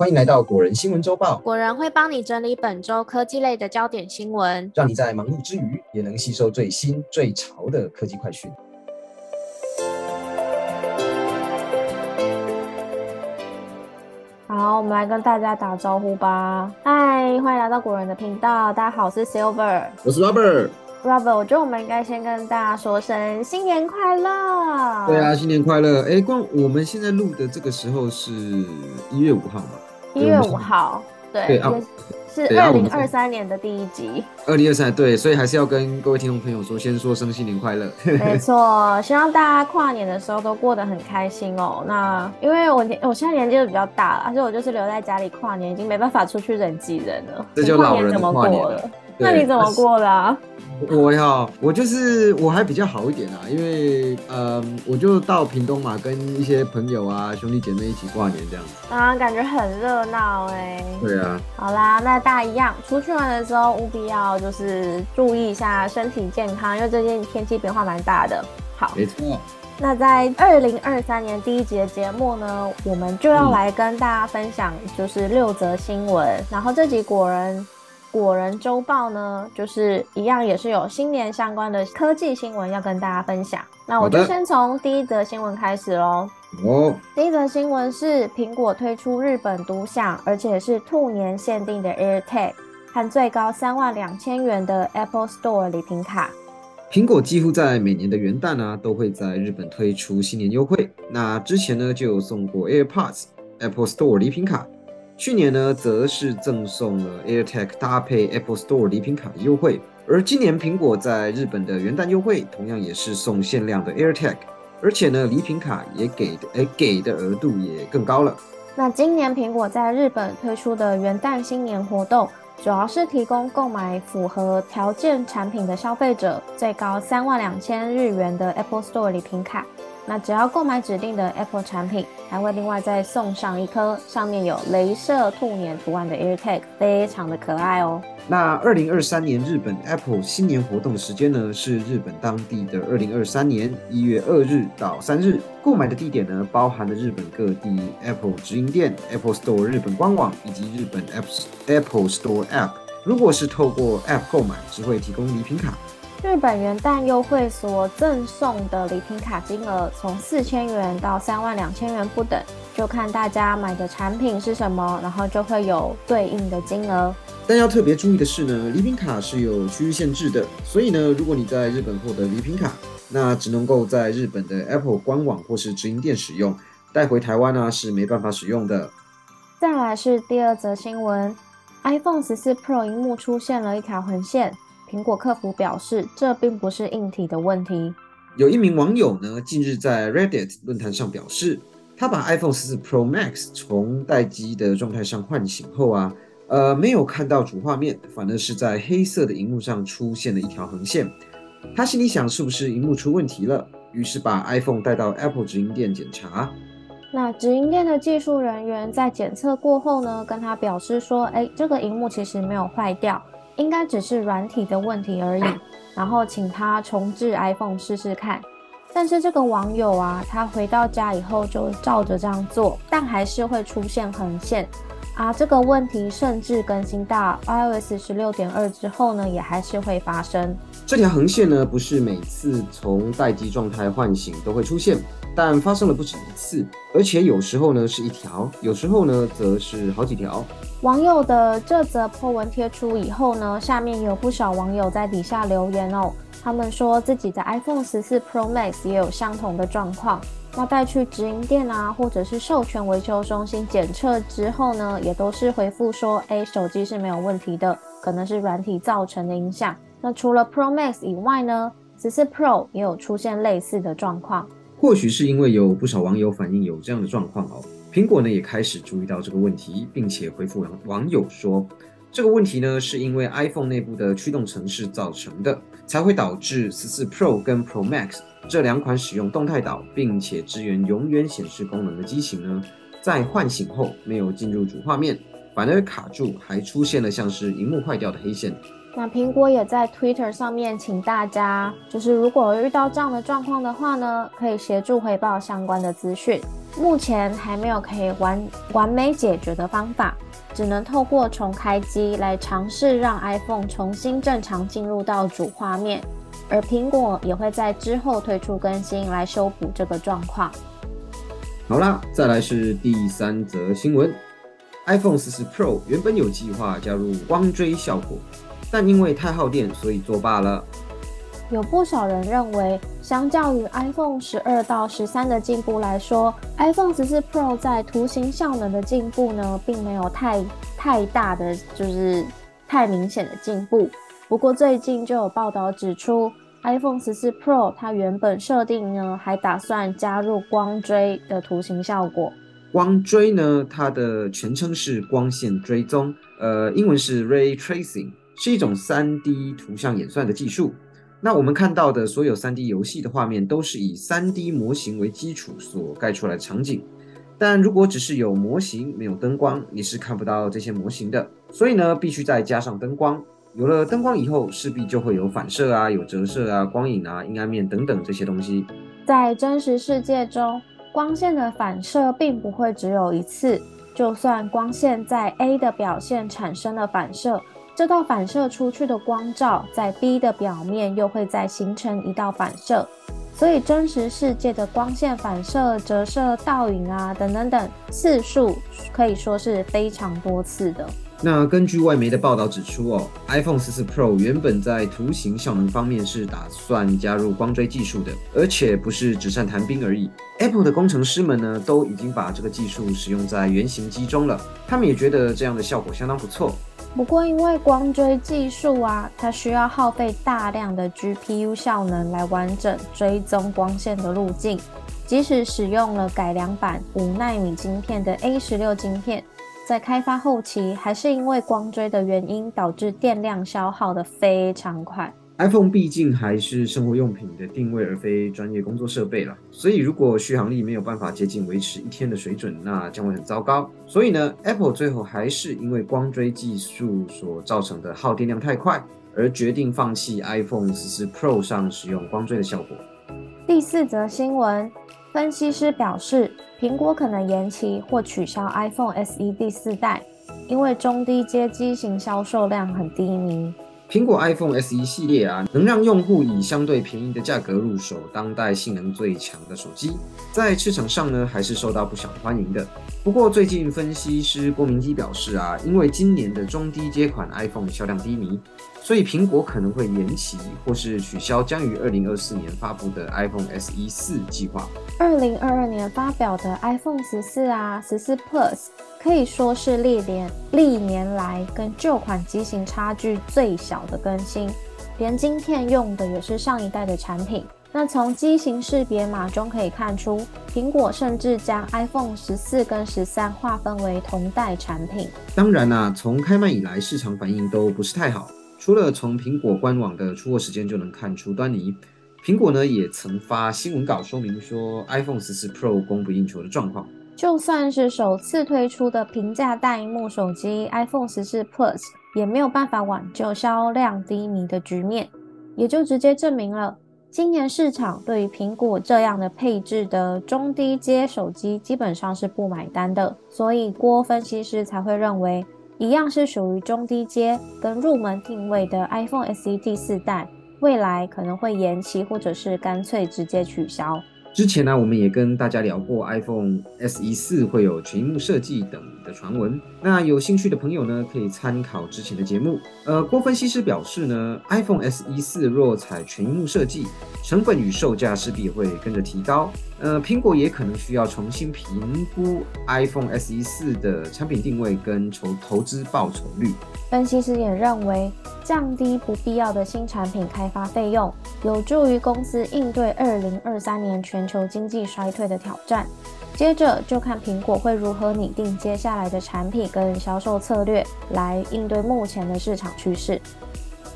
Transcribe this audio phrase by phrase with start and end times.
[0.00, 8.48] 欢迎来到果仁新闻周报，果仁会帮你整理本周科技类的焦点新闻，让你在忙碌之余也能吸收最新最潮的科技快讯。
[14.46, 16.72] 好，我们来跟大家打招呼吧。
[16.84, 20.70] 嗨，欢迎来到果仁的频道，大家好，我是 Silver，我是 Robert。
[21.02, 25.06] Robert，我觉得我们应该先跟大家说声新年快乐。
[25.08, 26.04] 对啊，新年快乐！
[26.08, 28.30] 哎，光我们现在录的这个时候是
[29.10, 29.70] 一月五号嘛？
[30.14, 31.02] 一月五号，
[31.32, 31.60] 对，
[32.32, 34.22] 是二零二三年的第一集。
[34.46, 37.90] 二零二三，对，所以还是要跟各位听众朋友说，先说声新年快乐。
[38.04, 41.84] 没错， 希望大家跨年的时候都过得很开心哦。
[41.86, 47.46] 那因为我我现在年纪都比较大了，而且我就是留在家里跨年，已经没办法出去人挤人了。
[47.54, 48.90] 这就老人跨年了。
[49.18, 50.36] 那你怎么过的？
[50.88, 60.84] 我呀，我就是我还比较好一点啊，因为呃，我就到屏东嘛，跟一些朋友啊、兄弟姐妹一起跨年这样子啊，感觉很热闹哎。
[61.02, 61.40] 对啊。
[61.56, 68.44] 好啦，那大家一样，出去玩的时候务必要就是注意一下身体健康，因为最近天气变化蛮大的。
[68.76, 69.36] 好，没错。
[69.80, 77.66] 那在二零二三年第一集的节目呢，我们就要来跟大家分享就是六则新闻，然后这集果然。
[78.10, 83.60] 果仁周报呢，就是一样，也是有新年相关的科技新闻要跟大家分享。
[83.86, 86.28] 那我就先从第一则新闻开始喽。
[86.64, 92.52] 哦，第一则新闻是苹果推出日本独享，而且是兔年限定的 AirTag
[92.92, 96.30] 和最高三万两千元的 Apple Store 礼品卡。
[96.90, 100.90] 苹果几乎在每年的元旦啊，都会在日本推出新年优惠。
[101.10, 103.24] 那之前呢，就有送过 AirPods
[103.58, 104.66] Apple Store 礼品卡。
[105.18, 114.36] 去年呢，则是赠送了 AirTag 搭配 Apple Store 礼品卡优惠，而今年苹果在日本的元旦优惠，同样也是送限量的 AirTag，
[114.80, 118.36] 而且呢，礼品卡也给的，哎，给的额度也更高了。
[118.76, 122.28] 那今年苹果在日本推出的元旦新年活动，
[122.62, 129.66] 主要是提供购买符合条件产品的消费者，最高三万两千日元的 Apple Store 礼品卡。
[130.08, 138.00] 那只要购买指定的 Apple 产品，还会另外再送上一颗上面有镭射兔年图案的 AirTag，非常的可爱哦。
[138.26, 145.38] 那二零二三年日本 Apple 新年活动时间呢，是日本当地的二零二三年一月二日到三日。
[145.62, 151.24] 购买的地点呢，包含了日本各地 Apple 直营店、Apple Store 日本官网以及日本 App
[151.66, 152.70] Apple Store App。
[153.04, 155.76] 如果是透过 App 购买，只会提供礼品卡。
[156.20, 162.42] 日本元旦优惠所赠送的礼品卡金额从四千元到三万两千元不等，
[162.74, 167.14] 就看大家买的产品是什么，然后就会有对应的金额。
[167.46, 172.72] 但要特别注意的是呢，礼品卡是有区域限制的，所以呢，如果你在日本获得礼品卡，
[173.10, 176.54] 那只能够在日本的 Apple 官网或是直营店使用，
[176.92, 178.90] 带回台湾呢是没办法使用的。
[179.60, 181.34] 再来是第二则新闻
[181.84, 184.52] ，iPhone 十四 Pro 荧幕出现了一条横线。
[184.90, 187.94] 苹果客服表示，这并不是硬体的问题。
[188.36, 191.60] 有一名网友呢，近日在 Reddit 论坛上表示，
[191.96, 196.14] 他把 iPhone 14 Pro Max 从待机的状态上唤醒后啊，
[196.46, 201.10] 呃，没有看到主画面，反而是在黑色的荧幕上出现了一条横线。
[201.74, 203.66] 他心里想，是不是荧幕出问题了？
[203.92, 206.48] 于是把 iPhone 带到 Apple 直营店检查。
[207.12, 213.20] 那直营店的技术人员在检测过后呢，跟他表示说，哎，这个荧幕其实没有坏掉。
[213.58, 215.44] 应该只是软体的问题而已，
[215.94, 218.40] 然后请他重置 iPhone 试试看。
[218.94, 224.66] 但是这个网友啊，他回到家以后就照着这样做，但还是会出现横线
[225.18, 225.32] 啊。
[225.32, 230.56] 这个问题甚至更新到 iOS 十六点二之后呢，也还是会发生。
[230.86, 234.96] 这条横线呢，不是每次从待机状态唤醒都会出现，
[235.36, 236.64] 但发生了不止一次，
[236.94, 240.42] 而且有时候呢是一条，有时候呢则是好几条。
[240.82, 246.12] 网友的这则破文贴出以后呢，下面有不少网友在底下留言哦。
[246.42, 250.20] 他们说自己的 iPhone 十四 Pro Max 也有相同的状况，
[250.56, 259.74] 那带去直营店啊，或者是授权维修中心检测之后呢，也都是回复说，哎，手机是没有问题的，可能是软体造成的影响。
[260.00, 261.70] 那除了 Pro Max 以外呢，
[262.00, 264.48] 十四 Pro 也有出现类似的状况。
[264.80, 267.60] 或许是因为有不少网友反映有这样的状况哦。
[267.92, 271.66] 苹果呢也开始注意到这个问题，并且回复网友说，
[272.10, 275.56] 这个问题呢是因为 iPhone 内部的驱动程式造成的，
[275.86, 278.18] 才会导致十四 Pro 跟 Pro Max
[278.48, 282.62] 这两款使用动态岛并且支援永远显示功能的机型呢，
[283.02, 285.18] 在唤醒后没有进入主画面，
[285.54, 288.54] 反而卡住，还出现了像是荧幕坏掉的黑线。
[288.96, 296.40] 那苹果也在 Twitter 上面请大家，就是如果遇到这样的状况的话呢，可以协助回报相关的资讯。
[296.76, 300.16] 目前还没有可以完完美解决的方法，
[300.54, 306.02] 只能透过重开机来尝试让 iPhone 重新正常进入到主画面，
[306.48, 310.50] 而苹果也会在之后推出更新来修补这个状况。
[311.68, 314.12] 好啦，再来是第三则新闻
[314.86, 318.18] ，iPhone 14 Pro 原本有计划加入光追效果，
[318.70, 320.64] 但因为太耗电，所以作罢了。
[321.50, 330.44] 有不少人认为，相较于 iPhone 十二到十三的进步来说，iPhone 十四 Pro 在图形效能的进步呢，并没有太
[330.76, 332.22] 太大的，就是
[332.66, 333.88] 太明显的进步。
[334.28, 336.30] 不过最近就有报道指出
[336.64, 342.30] ，iPhone 十四 Pro 它原本设定呢，还打算加入光追的图形效果。
[342.70, 348.12] 光追呢，它的全称是光线追踪，呃，英文是 Ray Tracing，
[348.44, 350.74] 是一种三 D 图像演算的技术。
[351.20, 356.84] 那我们看到的所有 3D 游戏的画面都是以 3D 模型为基础所盖出来的场景，
[357.36, 361.28] 但如果只是有模型没有灯光，你是看不到这些模型的。
[361.50, 363.20] 所以呢，必须再加上灯光。
[363.54, 368.64] 有了灯光以后，势必就会有反射啊、有折射啊、光影啊、阴暗面等等这些东西。
[369.04, 370.62] 在真实世界中，
[370.92, 373.60] 光线的反射并不会只有一次，
[373.92, 377.40] 就算光线在 A 的表现产生了反射。
[377.78, 382.84] 这道反射出去的光照在 B 的表面又会再形成一道反射，
[383.32, 388.58] 所以真实世界的光线反射、折射、倒影啊等等等次数
[388.92, 390.84] 可以说是非常多次的。
[391.22, 400.10] 那根据外媒的报道指出哦，iPhone 14 Pro 原本在图形效能方面是打算加入光追技术的，而且不是纸上谈兵而已。
[400.40, 406.56] Apple 的工程师们呢都已经把这个技术使用在原型机中了，他们也觉得这样的效果相当不错。
[406.96, 414.58] 不过，因为光追技术啊，它需要耗费大量的 GPU 效能来完整追踪光线的路径。
[415.06, 419.24] 即使使用了改良版五纳米晶片的 A 十六晶片，
[419.66, 425.10] 在开发后期还是因为光追的原因，导致电量消耗的非常快。
[425.38, 429.38] iPhone 毕竟还是生活用品的定位，而非专业工作设备了。
[429.52, 433.70] 所以，如果续航力没有办法接近维持一天的水准，那将会很糟糕。
[433.86, 442.76] 所以呢，Apple 最后还是因为光追技术所造成的耗电量太快，而决定放弃 iPhone 14 Pro 上使用光追的效果。
[443.46, 444.68] 第四则新闻，
[445.12, 450.02] 分析师表示，苹果可能延期或取消 iPhone SE 第四代，
[450.48, 453.54] 因为中低阶机型销售量很低迷。
[453.90, 459.92] 苹果 iPhone SE 系列啊，能让用户以相对便宜的价格入手当代性能最强的手机，
[460.30, 462.66] 在市场上呢，还是受到不小欢迎的。
[463.04, 468.38] 不过，最近分析师郭明基表示啊，因为今年的中低阶款 iPhone 销量低迷，
[468.82, 474.68] 所以苹果可能会延期或是取消将于二零二四年发布的 iPhone SE 四计划。
[474.98, 478.66] 二零二二年发表的 iPhone 十四啊，十四 Plus
[479.02, 484.50] 可以说是历年历年来跟旧款机型差距最小的更新，
[484.98, 487.46] 连晶片用的也是上一代的产品。
[487.70, 490.20] 那从机型识别码中可以看出，
[490.52, 495.06] 苹果甚至将 iPhone 十四跟十三划分为同代产品。
[495.34, 498.28] 当然啦，从开卖以来，市场反应都不是太好。
[498.58, 501.72] 除了从苹果官网的出货时间就能看出端倪，
[502.24, 506.88] 苹果呢也曾发新闻稿说明说 iPhone 十四 Pro 供不应求的状况。
[507.14, 511.80] 就算是首次推出的平价大荧幕手机 iPhone 十四 Plus，
[512.16, 515.08] 也没有办法挽救销量低迷的局面，
[515.54, 516.76] 也就直接证明了。
[517.10, 525.44] 今年市场对于苹果这样的配置的中低阶手机基本上是不买单的，所以郭分析师才会认为，
[525.78, 530.28] 一样是属于中低阶跟入门定位的 iPhone SE 第四代，
[530.60, 533.98] 未来可能会延期或者是干脆直接取消。
[534.34, 539.60] 之前呢，我们也跟大家聊过 iPhone SE 四会有全幕设计等的传闻。
[539.80, 542.58] 那有兴趣的朋友呢，可以参考之前的节目。
[542.84, 546.86] 呃，郭分析师表示呢，iPhone SE 四若采全荧幕设计，
[547.24, 549.50] 成本与售价势必会跟着提高。
[549.80, 556.52] 呃，苹果也可能需要重新评估 iPhone SE 四的产品定位跟投投资报酬率。
[556.90, 558.10] 分析师也认为，
[558.42, 561.12] 降低不必要的新产品开发费用，
[561.44, 565.86] 有助于公司应对二零二三年全球经济衰退的挑战。
[566.38, 573.20] 接着就看苹果会如何拟定接下来的产品跟销售策略，来应对目前的市场趋势。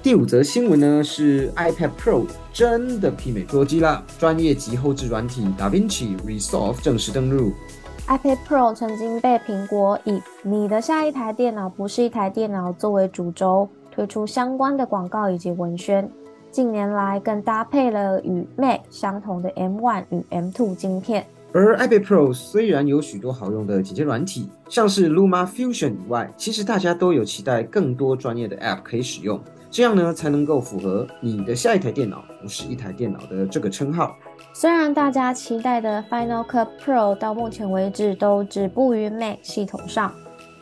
[0.03, 7.53] 第五则新闻呢是 iPad Pro 真的媲美桌机了，专业级后置软体 DaVinci Resolve 正式登陆。
[8.09, 16.11] iPad Pro 曾经被苹果以“你的下一台电脑不是一台电脑”作为主轴，推出相关的广告以及文宣。
[16.51, 29.39] 近年来更搭配了与 Mac 相同的 M1 与 M2 晶片，而 iPad Pro 虽然有许多好用的剪接软体，像是 Luma Fusion 以外，其实大家都有期待更多专业的 App 可以使用，
[29.71, 34.17] 这样呢才能够符合你的下一台电脑不是一台电脑的这个称号。
[34.55, 40.11] 虽然大家期待的 Final Cut Pro 到目前为止都止步于 Mac 系统上，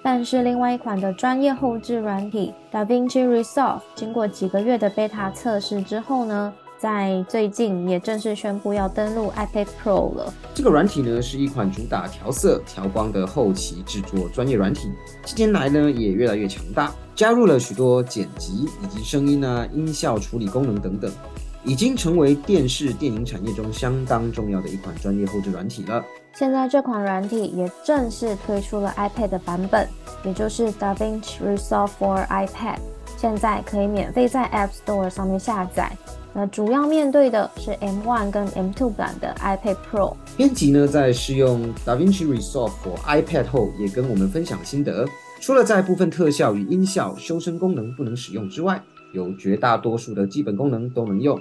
[0.02, 10.32] 但是另外一款的专业后置软体 DaVinci Resolve 经过几个月的 beta 测试之后呢，在最近也正式宣布要登陆 iPad Pro 了。
[10.54, 14.90] 这个软体呢是一款主打调色、调光的后期制作专业软体，
[15.26, 21.12] 近年来呢也越来越强大，加入了许多剪辑以及声音啊、音效处理功能等等。
[21.62, 26.02] 已经成为电视电影产业中相当重要的一款专业后置软体了。
[26.32, 29.87] 现在这款软体也正式推出了 iPad 的版本，
[30.25, 32.78] 也就是 DaVinci Resolve for iPad，
[33.20, 35.92] 现在可以免费在 App Store 上面下载。
[36.32, 40.14] 那主要面对的是 M1 跟 M2 版的 iPad Pro。
[40.38, 45.06] 编辑呢在试用 DaVinci Resolve for iPad 后，也跟我们分享心得。
[45.38, 51.38] 除了在部分特效与音效修声功能不能使用之外，有绝大多数的基本功能都能用，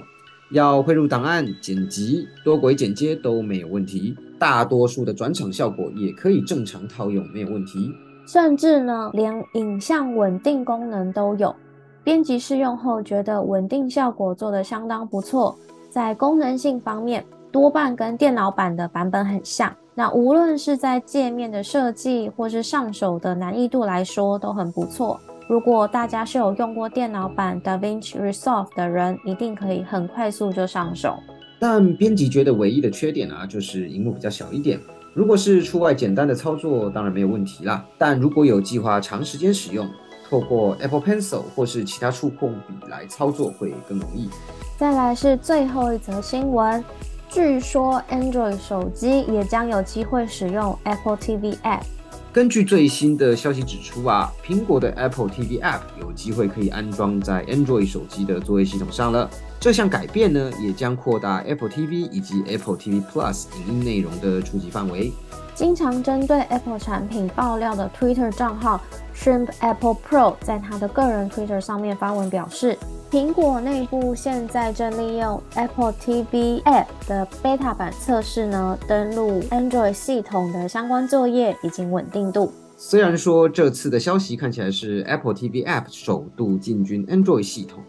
[0.50, 4.14] 要汇入档案、剪辑、多轨剪接都没有问题。
[4.38, 7.90] 大多数的转场效果也可以正常套用，没有问题。
[8.26, 11.56] 甚至呢，连影像稳定功能都有。
[12.02, 15.56] 编辑试用后觉得稳定效果做得相当不错，
[15.90, 19.74] 在功能性方面多半跟电脑版的版本很像。
[19.94, 25.20] 那无论是在界面的设计或是上手的难易度来说都很不错。
[25.46, 31.18] 如果大家是有用过电脑版 DaVinci Resolve 的人，一定可以很快速就上手。
[31.58, 34.80] 但编辑觉得唯一的缺点啊，就是荧幕比较小一点。
[35.12, 37.84] 如果是出外简单的操作，当然没有问题啦。
[37.98, 39.86] 但如果有计划长时间使用，
[40.30, 44.30] 透过 Apple Pencil 或是其他触控笔来操作会更容易。
[44.78, 46.82] 再来是最后一则新闻，
[47.28, 51.82] 据说 Android 手机也将有机会使用 Apple TV App。
[52.32, 59.28] 根据最新的消息指出啊，苹果的 Apple TV App 有机会可以安装在 Android 手机的作业系统上了。
[59.60, 65.12] 这项改变呢，也将扩大 Apple TV 以及 Apple TV Plus 影音内容的触及范围。
[65.54, 68.80] 经常针对 Apple 产品爆料的 Twitter 账号
[69.14, 72.76] Shrimp Apple Pro 在他的个人 Twitter 上面发文表示。
[73.10, 82.52] 苹果内部现在正利用 Apple TV App 的 beta 版测试呢，登录 Android 系统的相关作业以及稳定度。
[82.76, 87.82] 虽然说这次的消息看起来是 Apple TV App 首度进军 Android 系统，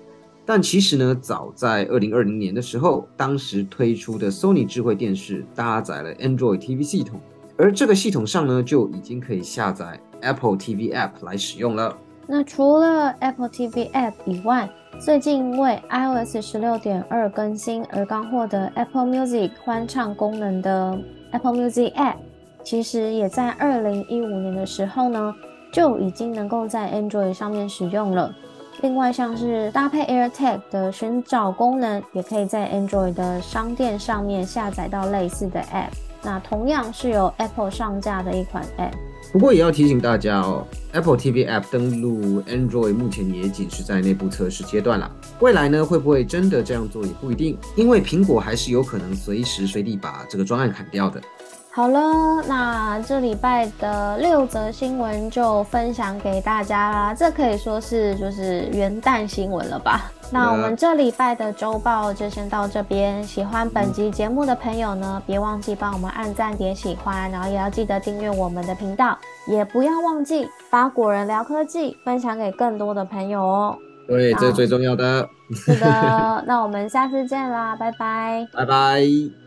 [0.45, 7.19] 但其实呢，早在2020年的时候，当时推出的 Sony 智慧电视搭载了 Android TV 系统，
[7.57, 11.95] 而这个系统上呢，就已经可以下载 Apple TV App 来使用了。
[12.27, 14.69] 那除了 Apple TV App 以外，
[14.99, 20.99] 最近因为 iOS 十六点二更新而刚获得 Apple Music 欢唱功能的
[21.31, 22.17] Apple Music App，
[22.63, 25.33] 其实也在二零一五年的时候呢，
[25.71, 28.33] 就已经能够在 Android 上面使用了。
[28.81, 35.91] 另外，像是搭配 AirTag 的寻找功能，也可以在 Android 的商店上面下载到类似的 App。
[36.23, 38.93] 那同样是由 Apple 上架的一款 App。
[39.31, 45.09] 不过也要提醒大家哦，Apple TV App 登录 Android 目前也仅是在内部测试阶段了。
[45.39, 51.21] 未来呢，会不会真的这样做也不一定，因为苹果还是有可能随时随地把这个专案砍掉的。
[51.73, 57.13] 好了，那这礼拜的六则新闻就分享给大家啦。
[57.13, 60.11] 这可以说是就是元旦新闻了吧？
[60.33, 63.23] 那我们这礼拜的周报就先到这边。
[63.23, 73.77] 喜欢本集节目的朋友呢，别忘记帮我们按赞点喜欢，然后也要记得订阅我们的频道，也不要忘记把果仁聊科技分享给更多的朋友哦。
[74.09, 75.25] 对，这是最重要的。
[75.53, 79.40] 是的， 那我们下次见啦，拜拜，拜拜。